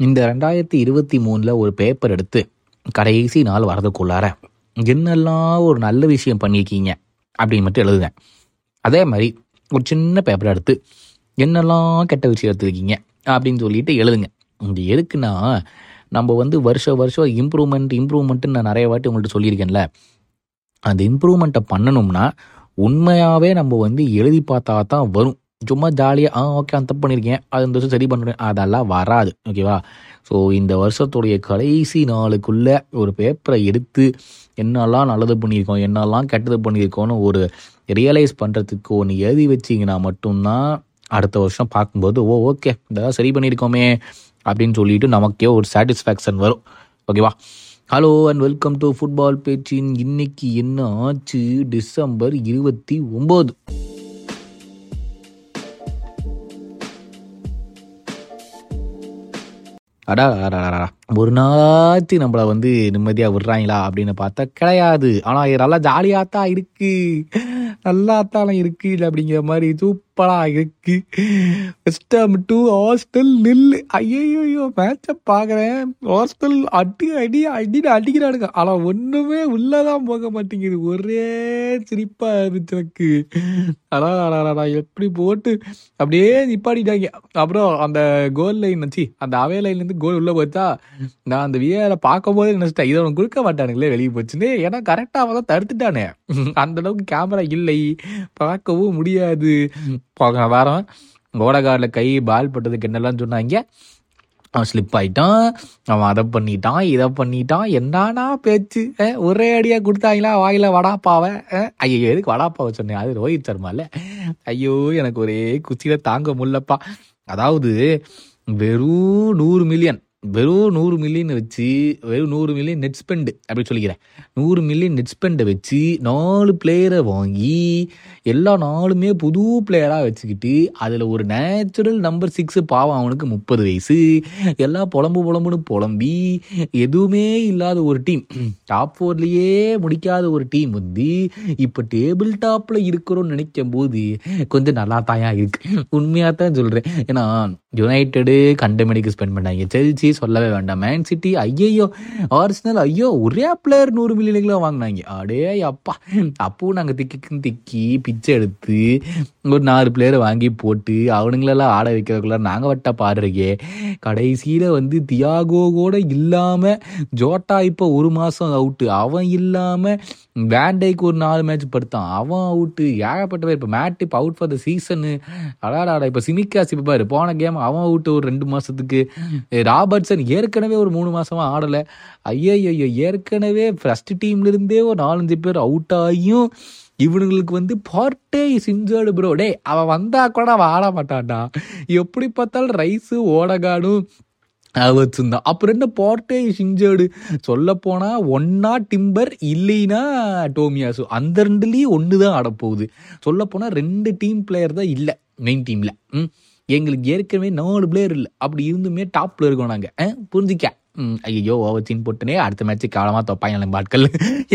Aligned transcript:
இந்த 0.00 0.34
ரெண்டாயிரத்தி 0.34 0.74
இருபத்தி 0.74 1.18
மூணில் 1.18 1.56
ஒரு 1.56 1.74
பேப்பர் 1.74 2.10
எடுத்து 2.10 2.40
கடைசி 2.92 3.42
நாள் 3.42 3.62
வரதுக்குள்ளார 3.62 4.26
என்னெல்லாம் 4.76 5.58
ஒரு 5.58 5.78
நல்ல 5.78 6.06
விஷயம் 6.06 6.38
பண்ணியிருக்கீங்க? 6.44 6.90
அப்படின்னு 7.42 7.62
மட்டும் 7.62 7.86
எழுதுவேன் 7.86 8.14
அதே 8.80 9.04
மாதிரி 9.04 9.38
ஒரு 9.70 9.82
சின்ன 9.86 10.20
பேப்பர் 10.20 10.48
எடுத்து 10.48 10.82
என்னெல்லாம் 11.38 12.02
கெட்ட 12.02 12.28
விஷயம் 12.28 12.56
எடுத்துருக்கீங்க? 12.56 12.94
அப்படின்னு 13.26 13.58
சொல்லிட்டு 13.58 13.92
எழுதுங்க. 13.92 14.28
இது 14.60 14.82
எதுக்குன்னா 14.94 15.32
நம்ம 16.08 16.34
வந்து 16.34 16.60
வருஷம் 16.62 16.96
வருஷம் 16.96 17.26
இம்ப்ரூவ்மெண்ட் 17.26 17.92
இம்ப்ரூவ்மெண்ட்டுன்னு 18.00 18.56
நான் 18.56 18.62
நிறைய 18.62 18.88
வாட்டி 18.88 19.10
உங்கள்கிட்ட 19.10 19.34
சொல்லியிருக்கேன்ல. 19.34 19.82
அந்த 20.80 21.04
இம்ப்ரூவ்மெண்ட்டை 21.04 21.62
பண்ணணும்னா 21.74 22.24
உண்மையாகவே 22.78 23.52
நம்ம 23.52 23.78
வந்து 23.78 24.14
எழுதி 24.14 24.44
பார்த்தா 24.52 24.80
தான் 24.86 25.10
வரும். 25.10 25.39
சும்மா 25.62 25.88
ஜாலியாக 25.92 26.38
ஆ 26.38 26.50
ஓகே 26.58 26.74
அந்த 26.76 26.88
தப்பு 26.88 27.02
பண்ணியிருக்கேன் 27.02 27.40
அது 27.48 27.64
இந்த 27.64 27.76
வருஷம் 27.76 27.92
சரி 27.94 28.06
பண்ணுறேன் 28.10 28.38
அதெல்லாம் 28.44 28.86
வராது 28.92 29.30
ஓகேவா 29.48 29.74
ஸோ 30.28 30.36
இந்த 30.52 30.72
வருஷத்துடைய 30.78 31.34
கடைசி 31.40 32.00
நாளுக்குள்ளே 32.10 32.76
ஒரு 32.96 33.10
பேப்பரை 33.18 33.58
எடுத்து 33.64 34.04
என்னெல்லாம் 34.58 35.10
நல்லது 35.10 35.34
பண்ணியிருக்கோம் 35.34 35.82
என்னெல்லாம் 35.82 36.26
கெட்டது 36.26 36.58
பண்ணியிருக்கோன்னு 36.58 37.16
ஒரு 37.20 37.42
ரியலைஸ் 37.92 38.34
பண்ணுறதுக்கு 38.40 38.92
ஒன்று 38.96 39.18
எழுதி 39.22 39.46
வச்சிங்கன்னா 39.46 39.96
மட்டும்தான் 40.00 40.70
அடுத்த 41.10 41.38
வருஷம் 41.38 41.72
பார்க்கும்போது 41.72 42.18
ஓ 42.26 42.36
ஓகே 42.50 42.72
இதெல்லாம் 42.90 43.16
சரி 43.18 43.30
பண்ணியிருக்கோமே 43.30 43.84
அப்படின்னு 44.46 44.74
சொல்லிட்டு 44.74 45.08
நமக்கே 45.08 45.50
ஒரு 45.56 45.68
சாட்டிஸ்ஃபேக்ஷன் 45.74 46.40
வரும் 46.44 46.62
ஓகேவா 47.08 47.32
hello 47.90 48.12
and 48.26 48.42
welcome 48.42 48.78
to 48.78 48.88
football 48.96 49.40
பேச்சின் 49.44 49.92
இன்னைக்கு 49.98 50.48
என்ன 50.54 50.78
ஆச்சு? 51.00 51.40
டிசம்பர் 51.68 52.34
இருபத்தி 52.46 52.96
ஒம்பது. 53.12 53.52
அடா 60.10 60.24
அடா, 60.46 60.60
ஒரு 61.14 61.30
நாச்சு 61.32 62.14
நம்மளை 62.22 62.44
வந்து 62.46 62.70
நிம்மதியாக 62.90 63.34
விடுறாங்களா 63.34 63.78
அப்படின்னு 63.86 64.14
பார்த்தா 64.20 64.44
கிடையாது. 64.54 65.10
ஆனால் 65.22 65.54
நல்லா 65.62 65.78
ஜாலியாக 65.78 66.26
தான் 66.30 66.48
இருக்கு. 66.48 66.92
நல்லாத்தாலும் 67.88 68.60
இருக்குது 68.62 68.78
இருக்கு 68.80 69.08
அப்படிங்கிற 69.08 69.40
மாதிரி 69.50 69.68
சூப்பராக 69.82 70.54
இருக்கு. 70.54 70.94
வெஸ்டம் 71.86 72.34
டு 72.50 72.56
ஹாஸ்டல் 72.76 73.30
நில்லு. 73.46 73.78
ஐயோ 73.98 74.64
மேட்சை 74.78 75.12
பார்க்குறேன் 75.30 75.78
ஹாஸ்டல் 76.12 76.56
அடி 76.80 77.08
அடி 77.22 77.40
அடின்னு 77.56 77.90
அடிக்கிறானுங்க. 77.96 78.48
ஆனால் 78.60 78.82
ஒன்றுமே 78.90 79.40
உள்ளதான் 79.56 80.06
போக 80.10 80.30
மாட்டேங்குது. 80.36 80.78
ஒரே 80.92 81.26
சிரிப்பாக 81.90 82.42
இருந்துச்சு 82.42 82.76
எனக்கு. 82.78 83.08
அதான் 83.94 84.18
அடாடா 84.26 84.64
எப்படி 84.80 85.06
போட்டு 85.20 85.52
அப்படியே 86.00 86.28
நிப்பாடிட்டாங்க 86.50 87.08
அப்புறம் 87.42 87.70
அந்த 87.86 88.00
கோல் 88.38 88.60
லைன் 88.64 88.84
வச்சு 88.84 89.04
அந்த 89.24 89.34
அவே 89.44 89.58
லைன்லேருந்து 89.64 89.96
கோல் 90.04 90.18
உள்ளே 90.20 90.32
போச்சா? 90.38 90.66
நான் 91.30 91.46
அந்த 91.46 91.56
விஏஆரை 91.62 91.96
பார்க்கும் 92.08 92.38
போது 92.38 92.56
நினச்சிட்டேன். 92.58 92.88
இதை 92.90 92.98
அவனுக்கு 93.00 93.20
கொடுக்க 93.20 93.40
மாட்டானுங்களே 93.46 93.92
வெளியே 93.94 94.12
போச்சுன்னு. 94.16 94.50
ஏன்னா 94.66 94.80
கரெக்டாக 94.90 95.24
அவன் 95.24 95.38
தான் 95.38 95.50
தடுத்துட்டானே. 95.52 96.04
அந்த 96.62 96.78
அளவுக்கு 96.82 97.06
கேமரா 97.14 97.44
இல்லை. 97.56 97.69
பார்க்கவும் 98.32 98.96
முடியாது. 98.98 99.54
போக 100.20 100.46
வாரம் 100.54 100.84
ஓடகாரில் 101.34 101.94
கை 101.96 102.08
பால் 102.28 102.52
பட்டதுக்கு 102.54 102.88
என்னெல்லாம் 102.90 103.20
சொன்னாங்க? 103.22 103.56
அவன் 104.54 104.68
ஸ்லிப் 104.70 104.94
ஆகிட்டான் 104.98 105.42
அவன் 105.92 106.08
அதை 106.10 106.22
பண்ணிட்டான் 106.36 106.80
இதை 106.94 107.06
பண்ணிட்டான். 107.18 107.66
என்னன்னா 107.78 108.24
பேச்சு? 108.46 108.82
ஒரே 109.28 109.48
அடியாக 109.58 109.84
கொடுத்தாங்களா? 109.86 110.32
வாயில் 110.42 110.74
வடாப்பாவை? 110.76 111.30
ஐயோ 111.76 112.08
எதுக்கு 112.12 112.32
வடாப்பாவை 112.34 112.72
சொன்னேன் 112.78 113.00
அது 113.02 113.12
ரோஹித் 113.20 113.48
சர்மால. 113.50 113.86
ஐயோ 114.52 114.74
எனக்கு 115.00 115.20
ஒரே 115.20 115.38
குச்சியில் 115.68 116.04
தாங்க 116.08 116.34
முடியலப்பா. 116.34 116.78
அதாவது 117.28 117.72
வெறும் 118.60 119.34
நூறு 119.40 119.64
மில்லியன் 119.64 120.00
வெறும் 120.22 120.74
நூறு 120.76 120.96
மில்லியன் 121.02 121.30
வச்சு 121.36 121.66
வெறும் 122.08 122.32
நூறு 122.32 122.52
மில்லியன் 122.56 122.82
நெட் 122.84 122.98
ஸ்பெண்டு 122.98 123.30
அப்படி 123.46 123.62
சொல்லிக்கிறேன். 123.68 124.00
நூறு 124.38 124.60
மில்லியன் 124.66 124.96
நெட் 124.98 125.12
ஸ்பெண்டை 125.12 125.44
வச்சு 125.50 125.78
நாலு 126.08 126.52
பிளேயரை 126.62 126.98
வாங்கி 127.08 127.60
எல்லா 128.32 128.52
நாளுமே 128.64 129.10
புது 129.22 129.44
பிளேயராக 129.68 130.06
வச்சுக்கிட்டு 130.06 130.52
அதில் 130.86 131.04
ஒரு 131.12 131.24
நேச்சுரல் 131.32 131.96
நம்பர் 132.06 132.34
சிக்ஸு 132.36 132.62
பாவம் 132.72 132.98
அவனுக்கு 132.98 133.28
முப்பது 133.32 133.64
வயசு. 133.68 133.98
எல்லாம் 134.66 134.90
புலம்பு 134.96 135.22
புலம்புன்னு 135.28 135.58
புலம்பி 135.70 136.12
எதுவுமே 136.84 137.24
இல்லாத 137.52 137.78
ஒரு 137.92 138.02
டீம் 138.08 138.22
டாப் 138.72 138.94
ஃபோர்லேயே 138.98 139.48
முடிக்காத 139.86 140.30
ஒரு 140.36 140.46
டீம் 140.56 140.76
வந்து 140.80 141.08
இப்போ 141.66 141.86
டேபிள் 141.96 142.32
டாப்பில் 142.44 142.80
இருக்கிறோன்னு 142.90 143.34
நினைக்கும் 143.36 143.72
போது 143.76 144.04
கொஞ்சம் 144.54 144.78
நல்லா 144.82 145.00
தாயாக 145.12 145.40
இருக்குது 145.40 145.86
உண்மையாக 146.00 146.34
தான் 146.44 146.60
சொல்கிறேன் 146.60 146.88
ஏன்னா 147.08 147.24
யுனைடெடு 147.78 148.38
கண்டமணிக்கு 148.60 149.16
ஸ்பெண்ட் 149.16 149.36
பண்ணாங்க. 149.36 149.64
செல்சி 149.74 150.08
சொல்லவே 150.18 150.48
வேண்டாம். 150.54 150.82
மேன் 150.84 151.06
சிட்டி 151.10 151.30
ஐயையோ 151.44 151.86
ஆர்சனல் 152.40 152.80
ஐயோ 152.86 153.08
ஒரே 153.26 153.46
பிளேயர் 153.64 153.94
நூறு 153.98 154.14
மில்லியனுக்குலாம் 154.18 154.64
வாங்கினாங்க. 154.66 155.02
அடே 155.18 155.40
அப்பா. 155.70 155.94
அப்பவும் 156.46 156.78
நாங்கள் 156.78 156.98
திக்கிக்குன்னு 157.00 157.44
திக்கி 157.46 157.84
பிச்சை 158.06 158.30
எடுத்து 158.38 158.78
ஒரு 159.54 159.62
நாலு 159.70 159.88
பிளேயரை 159.96 160.18
வாங்கி 160.24 160.48
போட்டு 160.62 160.96
அவனுங்களெல்லாம் 161.18 161.74
ஆட 161.76 161.86
வைக்கிறதுக்குள்ள 161.96 162.38
நாங்கள் 162.48 162.70
வட்ட 162.72 162.90
பாடுறீங்க 163.02 163.44
கடைசியில் 164.06 164.66
வந்து 164.78 164.96
தியாகோ 165.12 165.62
கூட 165.78 165.94
இல்லாமல் 166.16 166.80
ஜோட்டா 167.20 167.56
இப்போ 167.70 167.86
ஒரு 167.98 168.10
மாதம் 168.18 168.56
அவுட்டு 168.58 168.86
அவன் 169.02 169.28
இல்லாமல் 169.38 170.00
வேண்டைக்கு 170.52 171.02
ஒரு 171.08 171.16
நாலு 171.24 171.42
மேட்ச் 171.48 171.66
படுத்தான். 171.74 172.08
அவன் 172.18 172.44
அவுட்டு 172.52 172.84
ஏகப்பட்ட 173.08 173.42
பேர் 173.46 173.58
இப்போ 173.58 173.70
மேட் 173.76 174.04
இப்போ 174.06 174.18
அவுட் 174.20 174.36
ஃபார் 174.38 174.50
த 174.52 174.56
சீசனு 174.66 175.12
அடாடாடா 175.66 176.08
இப்போ 176.10 176.22
சிமிக்காஸ் 176.26 176.72
இப்போ 176.74 176.84
பாரு 176.90 177.04
போன 177.14 177.34
கேம் 177.40 177.58
அவன் 177.66 177.84
அவுட்டு 177.88 178.10
ஒரு 178.16 178.24
ரெண்டு 178.30 178.46
மாதத்துக்கு 178.52 179.00
ராபர்ட் 179.70 179.99
ராபர்ட்சன் 180.00 180.30
ஏற்கனவே 180.36 180.76
ஒரு 180.82 180.90
மூணு 180.90 181.10
மாசமா 181.10 181.44
ஆடலை. 181.54 181.80
ஐயோ 182.30 182.54
ஏற்கனவே 183.06 183.66
ஃபர்ஸ்ட் 183.80 184.12
டீம்ல 184.22 184.50
இருந்தே 184.52 184.80
ஒரு 184.90 184.98
நாலஞ்சு 185.02 185.36
பேர் 185.44 185.58
அவுட் 185.66 185.94
ஆகியும் 186.02 186.48
இவனுங்களுக்கு 187.06 187.52
வந்து 187.58 187.74
பார்ட்டே 187.90 188.42
சிஞ்சோடு 188.66 189.12
ப்ரோ 189.18 189.30
டே 189.32 189.48
அவன் 189.72 189.90
வந்தா 189.92 190.22
கூட 190.28 190.48
அவன் 190.56 190.72
ஆட 190.76 190.86
மாட்டான்டா. 190.96 191.38
எப்படி 192.00 192.26
பார்த்தாலும் 192.38 192.76
ரைஸு 192.82 193.16
ஓடகாடும் 193.36 194.02
வச்சுருந்தான் 194.98 195.46
அப்புறம் 195.50 195.74
என்ன 195.76 195.86
பார்ட்டே 196.00 196.36
இன்ஜர்டு 196.64 197.04
சொல்ல 197.42 197.70
போனால் 197.86 198.26
ஒன்னா 198.36 198.72
டிம்பர் 198.92 199.32
இல்லைன்னா 199.52 200.02
டோமியாசு. 200.58 201.02
அந்த 201.18 201.44
ரெண்டுலேயும் 201.48 201.94
ஒன்று 201.96 202.18
தான் 202.22 202.36
ஆடப்போகுது. 202.38 202.86
சொல்ல 203.26 203.46
ரெண்டு 203.80 204.12
டீம் 204.22 204.44
பிளேயர் 204.44 204.78
தான் 204.80 204.92
இல்லை 204.96 205.16
மெயின் 205.46 205.64
டீமில் 205.68 205.94
ம். 206.12 206.28
எங்களுக்கு 206.76 207.12
ஏற்கனவே 207.14 207.50
நாலு 207.60 207.86
பிளேயர் 207.92 208.14
இல்லை. 208.16 208.30
அப்படி 208.44 208.62
இருந்துமே 208.70 209.04
டாப்பில் 209.16 209.48
இருக்கோம் 209.48 209.72
நாங்கள் 209.74 210.14
புரிஞ்சிக்க. 210.32 210.66
ஐயோ 211.28 211.54
ஓவர் 211.66 211.84
சீன் 211.88 212.02
போட்டுனே 212.06 212.34
அடுத்த 212.44 212.64
மேட்ச்சு 212.68 212.88
காலமாக 212.96 213.22
தொப்பாங்க 213.28 213.58
நம்ம 213.62 213.78
ஆட்கள். 213.80 214.06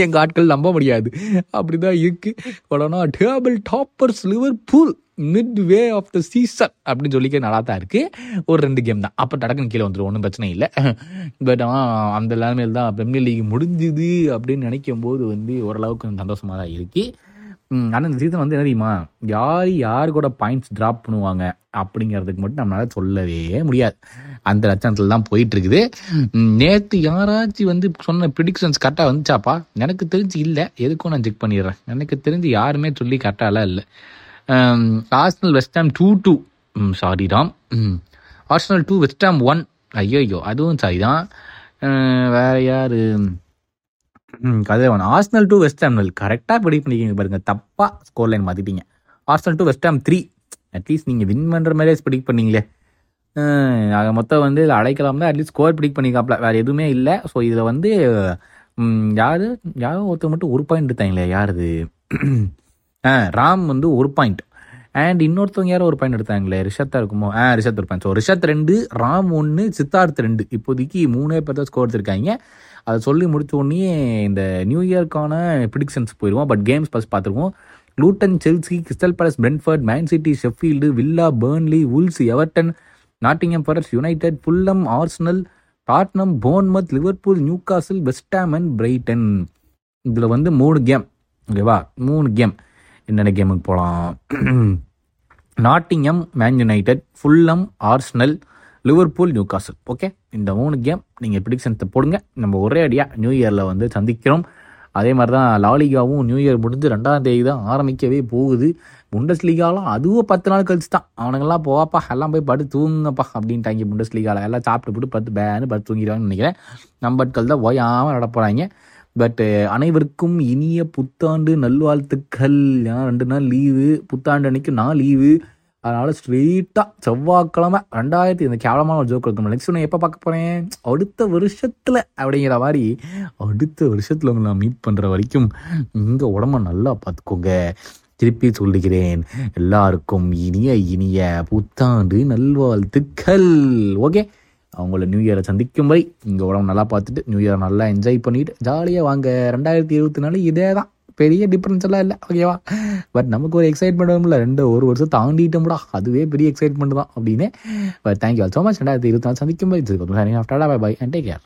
எங்கள் 0.03 0.20
ஆட்கள் 0.22 0.53
நம்ப 0.53 0.72
முடியாது. 0.76 1.09
அப்படிதான் 1.58 1.98
இருக்குது 2.03 2.53
உடனே 2.74 3.00
table 3.20 3.56
toppers 3.72 4.24
Liverpool 4.72 4.94
midway 5.70 5.81
of 5.98 6.09
the 6.16 6.20
season 6.31 6.74
அப்படின்னு 6.88 7.16
சொல்லிக்க 7.16 7.40
நல்லா 7.46 7.59
தான் 7.68 7.78
இருக்குது 7.81 8.42
ஒரு 8.52 8.59
ரெண்டு 8.66 8.82
கேம் 8.88 9.03
தான். 9.06 9.16
அப்போ 9.24 9.36
டடக்குன்னு 9.42 9.74
கீழே 9.74 9.86
வந்துடும் 9.86 10.08
ஒன்றும் 10.09 10.26
பிரச்சனை 10.26 10.50
இல்லை. 10.56 10.68
பட் 11.50 11.64
ஆனால் 11.68 12.12
அந்த 12.18 12.32
நிலைமையில் 12.40 12.78
தான் 12.80 12.90
ப்ரீமியர் 12.97 13.26
லீக் 13.28 13.52
முடிஞ்சுது 13.53 14.09
அப்படின்னு 14.38 14.68
நினைக்கும் 14.70 15.06
போது 15.06 15.24
வந்து 15.34 15.56
ஓரளவுக்கு 15.70 16.12
சந்தோஷமாக 16.24 16.58
தான் 16.62 16.74
இருக்குது 16.78 17.06
ஆனால் 17.96 18.08
இந்த 18.09 18.19
சீசன் 18.22 18.41
வந்து 18.41 18.56
என்ன 18.56 18.66
தெரியுமா 18.66 18.94
யார் 19.36 19.69
யார் 19.86 20.16
கூட 20.18 20.28
பாயிண்ட்ஸ் 20.41 20.74
ட்ராப் 20.78 21.03
பண்ணுவாங்க 21.06 21.44
அப்படிங்கிறதுக்கு 21.81 22.41
மட்டும் 22.44 22.62
நம்மளால 22.62 22.88
சொல்லவே 22.97 23.40
முடியாது. 23.69 23.96
அந்த 24.50 24.63
லட்சணத்தில் 24.72 25.13
தான் 25.13 25.25
போயிட்டு 25.30 25.56
இருக்குது 25.56 25.81
நேற்று 26.62 26.97
யாராச்சும் 27.08 27.72
வந்து 27.72 27.88
சொன்ன 28.08 28.30
ப்ரிடிக்ஷன்ஸ் 28.38 28.81
கரெக்டாக 28.84 29.09
வந்துச்சாப்பா? 29.12 29.56
எனக்கு 29.85 30.06
தெரிஞ்சு 30.14 30.38
இல்லை. 30.46 30.66
எதுக்கும் 30.85 31.14
நான் 31.16 31.25
செக் 31.28 31.41
பண்ணிடுறேன். 31.44 31.80
எனக்கு 31.96 32.18
தெரிஞ்சு 32.28 32.50
யாருமே 32.59 32.91
சொல்லி 33.02 33.19
கரெக்டாலாம் 33.25 33.68
இல்லை. 33.72 33.85
Arsenal 35.22 35.56
West Ham 35.59 35.91
two 36.00 36.08
two 36.25 36.35
sorry 37.03 37.28
Ram. 37.35 37.52
Arsenal 38.53 38.85
two 38.90 38.97
West Ham 39.06 39.40
one 39.52 39.64
ஐயோ 40.03 40.40
அதுவும் 40.52 40.81
சாரி 40.84 41.00
தான் 41.08 41.24
வேற 42.35 42.55
யாரு? 42.72 43.02
ம், 44.41 44.61
கதை 44.70 44.85
வேணும் 44.91 45.11
ஆர்ஸ்னல் 45.16 45.47
டு 45.52 45.58
வெஸ்ட் 45.64 45.84
ஹாம் 45.85 45.97
கரெக்டாக 46.22 46.58
ப்ரெடிக்ட் 46.64 46.85
பண்ணிக்கிங்க 46.85 47.17
பாருங்க. 47.20 47.40
தப்பாக 47.49 47.90
score 48.09 48.29
line 48.32 48.46
மாற்றிட்டீங்க 48.47 48.82
Arsenal 49.28 49.58
to 49.59 49.67
West 49.70 49.87
Ham 49.87 49.99
three 50.08 50.20
at least 50.78 51.09
நீங்கள் 51.11 51.29
வின் 51.32 51.46
பண்ணுற 51.53 51.73
மாதிரியே 51.79 52.03
ப்ரெடிக்ட் 52.05 52.29
பண்ணீங்களே. 52.29 52.61
ஆக 53.99 54.08
மொத்தம் 54.17 54.43
வந்து 54.46 54.61
இதில் 54.64 54.78
அழைக்கலாம் 54.79 55.22
தான். 55.22 55.29
அட்லீஸ்ட் 55.32 55.53
ஸ்கோர் 55.53 55.76
ப்ரிடிக் 55.78 55.97
பண்ணிக்காப்ல 55.97 56.35
வேறு 56.46 56.61
எதுவுமே 56.64 56.85
இல்லை. 56.96 57.16
ஸோ 57.32 57.37
இதில் 57.47 57.67
வந்து 57.70 57.90
யார்? 57.99 58.37
யாரும் 59.22 59.55
யாரோ 59.84 59.99
ஒருத்தர் 60.11 60.32
மட்டும் 60.34 60.53
ஒரு 60.55 60.64
பாயிண்ட் 60.70 60.90
எடுத்தாங்களே. 60.90 61.26
யார் 61.35 61.52
இது 61.55 61.70
ராம் 63.40 63.64
வந்து 63.72 63.87
ஒரு 63.99 64.09
பாயிண்ட் 64.17 64.41
அண்ட் 65.03 65.22
இன்னொருத்தவங்க 65.28 65.72
யாரோ 65.74 65.86
ஒரு 65.90 65.97
பையன் 66.00 66.16
எடுத்தாங்களே 66.18 66.59
ரிஷத்தா 66.68 66.97
இருக்குமோ? 67.02 67.30
ஆ 67.42 67.46
ரிஷத் 67.59 67.80
ஒரு 67.82 67.97
ஸோ 68.06 68.12
ரிஷத் 68.20 68.46
ரெண்டு 68.52 68.76
ராம் 69.03 69.32
ஒன்று 69.40 69.64
சித்தார்த் 69.78 70.22
ரெண்டு. 70.26 70.44
இப்போதைக்கு 70.58 71.02
மூணே 71.16 71.40
பேர் 71.47 71.58
தான் 71.59 71.70
ஸ்கோர் 71.70 71.88
எடுத்திருக்காங்க. 71.88 72.30
அதை 72.88 72.97
சொல்லி 73.08 73.26
முடித்த 73.34 73.53
உடனே 73.62 73.90
இந்த 74.30 74.42
நியூ 74.72 74.82
இயர்க்கான 74.92 75.34
ப்ரிடிக்ஷன்ஸ் 75.74 76.14
போயிடுவோம். 76.22 76.50
பட் 76.52 76.64
கேம்ஸ் 76.70 76.92
ஃபஸ்ட் 76.94 77.12
பார்த்துருவோம். 77.16 77.52
Luton 77.97 78.38
Chelsea 78.46 78.76
Crystal 78.86 79.16
Palace 79.20 79.40
Brentford 79.44 79.86
Man 79.90 80.09
City 80.12 80.32
Sheffield 80.44 80.88
Villa 81.00 81.28
Burnley 81.44 81.82
Wolves 81.97 82.22
Everton 82.34 82.72
Nottingham 83.22 83.66
Forest 83.68 83.94
United 83.97 84.40
Fulham 84.47 84.84
Arsenal 85.00 85.42
Tottenham 85.88 86.34
Bournemouth 86.46 86.94
Liverpool 86.97 87.42
Newcastle 87.47 88.02
West Ham 88.08 88.53
and 88.58 88.72
Brighton 88.80 89.28
இதில் 90.06 90.32
வந்து 90.36 90.50
மூணு 90.62 90.80
கேம் 90.90 91.06
ஓகேவா 91.47 91.78
மூணு 92.08 92.28
game 92.40 92.56
என்னென்ன 93.09 93.32
கேமுக்கு 93.38 93.66
போகலாம் 93.70 94.12
Nottingham 95.63 96.19
Man 96.40 96.57
United 96.61 97.02
Fulham 97.17 97.61
Arsenal 97.90 98.34
Liverpool 98.85 99.31
Newcastle 99.35 99.78
okay 99.91 100.07
இந்த 100.37 100.49
மூணு 100.57 100.75
கேம் 100.87 101.02
நீங்கள் 101.23 101.43
ப்ரிடிக்ஷன்ஸை 101.46 101.85
போடுங்க. 101.93 102.17
நம்ம 102.43 102.59
ஒரே 102.66 102.81
அடியாக 102.87 103.16
நியூ 103.22 103.31
இயரில் 103.37 103.61
வந்து 103.69 103.85
சந்திக்கிறோம். 103.93 104.43
அதே 104.99 105.11
மாதிரி 105.19 105.34
தான் 105.37 105.47
லாலிகாவும் 105.66 106.25
நியூ 106.29 106.40
இயர் 106.43 106.59
முடிஞ்சு 106.66 106.91
ரெண்டாம் 106.96 107.23
தேதி 107.28 107.41
தான் 107.49 107.61
ஆரம்பிக்கவே 107.73 108.19
போகுது. 108.34 108.67
புண்டஸ் 109.13 109.46
லீகாலாம் 109.47 109.87
அதுவும் 109.96 110.28
பத்து 110.31 110.52
நாள் 110.53 110.67
கழிச்சு 110.69 110.90
தான். 110.96 111.07
அவனுங்கெல்லாம் 111.22 111.63
போவாப்பா 111.69 112.01
எல்லாம் 112.16 112.34
போய் 112.35 112.47
படுத்து 112.51 112.73
தூங்கப்பா 112.75 113.25
அப்படின்ட்டாங்க 113.37 113.87
புண்டஸ் 113.93 114.13
லீகாவில் 114.17 114.46
எல்லாம் 114.49 114.66
சாப்பிட்டு 114.67 114.96
போட்டு 114.96 115.13
பத்து 115.16 115.31
பேனு 115.37 115.72
படுத்து 115.73 115.90
தூங்கிடுவாங்கன்னு 115.91 116.29
நினைக்கிறேன். 116.29 116.58
நம்பட்கள் 117.08 117.51
தான் 117.53 117.63
ஓயாமல் 117.69 118.16
நடப்போகிறாங்க 118.17 118.66
பட் 119.20 119.41
eh, 119.41 119.66
அனைவருக்கும் 119.66 120.40
இனிய 120.40 120.85
புத்தாண்டு 120.85 121.58
நல்வாழ்த்துக்கள். 121.58 122.58
ஏன்னா 122.88 123.03
ரெண்டு 123.03 123.26
நாள் 123.26 123.44
லீவு 123.44 124.03
புத்தாண்டு 124.08 124.46
அன்னைக்கு 124.46 124.72
நான் 124.72 124.96
லீவு 124.96 125.29
அதனால் 125.79 126.14
ஸ்ட்ரெயிட்டாக 126.20 126.88
செவ்வாய்க்கிழமை 127.00 127.79
ரெண்டாயிரத்தி 127.91 128.41
இந்த 128.41 128.58
கேவலமான 128.66 129.00
ஒரு 129.00 129.08
ஜோக் 129.12 129.28
இருக்கும் 129.28 129.50
நெக்ஸ்ட் 129.52 129.72
நான் 129.72 129.85
எப்போ 129.88 129.97
பார்க்க 129.97 130.20
போகிறேன் 130.22 130.67
அடுத்த 130.82 131.26
வருஷத்தில் 131.26 132.00
அப்படிங்கிற 132.22 132.59
மாதிரி 132.59 132.97
அடுத்த 133.35 133.88
வருஷத்தில் 133.88 134.29
உங்களை 134.29 134.47
நான் 134.50 134.62
மீட் 134.64 134.84
பண்ணுற 134.88 135.09
வரைக்கும் 135.09 135.50
உங்கள் 135.91 136.34
உடம்ப 136.38 136.61
நல்லா 136.61 136.97
பார்த்துக்கோங்க. 137.06 137.72
திருப்பி 138.16 138.52
சொல்லுகிறேன். 138.52 139.23
எல்லாருக்கும் 139.53 140.32
இனிய 140.32 140.76
இனிய 140.76 141.44
புத்தாண்டு 141.50 142.26
நல்வாழ்த்துக்கள். 142.26 143.50
ஓகே 144.08 144.23
அவங்கள 144.79 145.05
நியூ 145.11 145.22
இயரை 145.25 145.43
சந்திக்கும் 145.49 145.89
வரை 145.91 146.01
இங்கே 146.31 146.43
உடம்பு 146.49 146.69
நல்லா 146.72 146.85
பார்த்துட்டு 146.93 147.23
நியூ 147.31 147.39
இயரை 147.43 147.57
நல்லா 147.66 147.85
என்ஜாய் 147.93 148.19
பண்ணிட்டு 148.27 148.53
ஜாலியாக 148.67 149.07
வாங்க. 149.09 149.27
ரெண்டாயிரத்தி 149.55 149.95
இருபத்தி 149.99 150.23
நாலு 150.25 150.43
இதே 150.51 150.67
தான் 150.79 150.89
பெரிய 151.22 151.43
டிஃப்ரென்ஸ் 151.51 151.85
எல்லாம் 151.87 152.03
இல்லை 152.05 152.16
ஓகேவா 152.27 152.55
பட் 153.16 153.29
நமக்கு 153.33 153.57
ஒரு 153.59 153.67
எக்ஸைட்மெண்ட் 153.72 154.25
இல்லை 154.27 154.39
ரெண்டு 154.45 154.63
ஒரு 154.75 154.85
வருஷம் 154.91 155.13
தாண்டிட்டோம்டா. 155.17 155.77
அதுவே 155.97 156.23
பெரிய 156.33 156.53
எக்ஸைட்மெண்ட் 156.53 156.99
தான் 156.99 157.11
அப்படின்னு. 157.17 157.47
But 158.05 158.19
thank you 158.23 158.43
all 158.45 158.55
so 158.57 158.63
much 158.67 158.79
ரெண்டாயிரத்தி 158.81 159.11
இருபத்தி 159.11 159.29
நாலு 159.29 159.41
சந்திக்கும் 159.43 159.75
போது 159.75 159.97
bye 160.72 160.77
bye 160.85 160.93
and 161.03 161.13
take 161.16 161.27
care 161.29 161.43